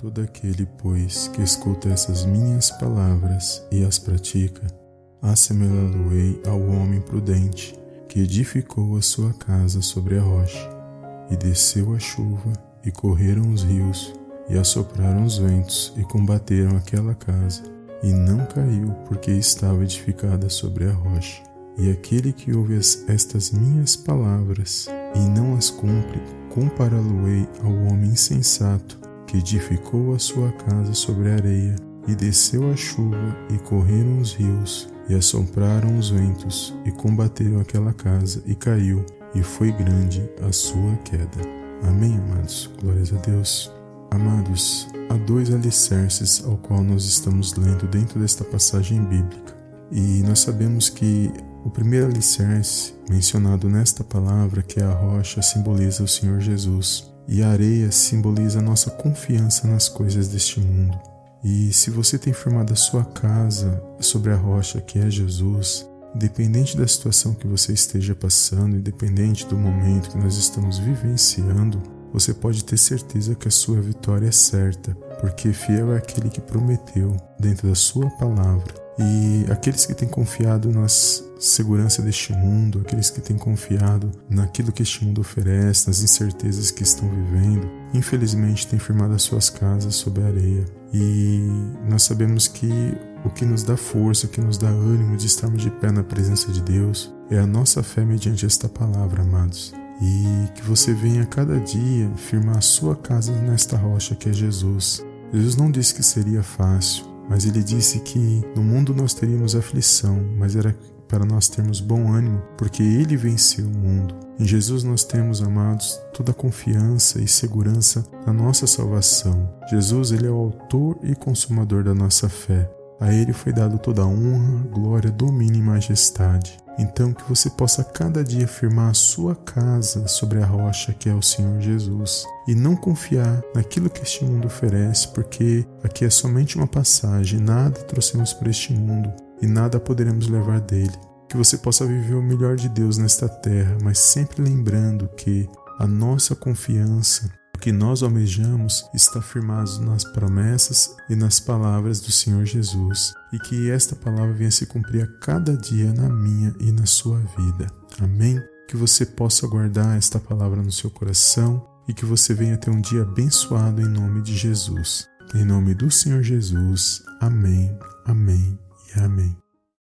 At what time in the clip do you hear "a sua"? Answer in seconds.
8.96-9.34, 30.12-30.50, 40.42-40.96, 62.72-63.04, 73.46-73.80, 102.58-102.96, 128.90-129.34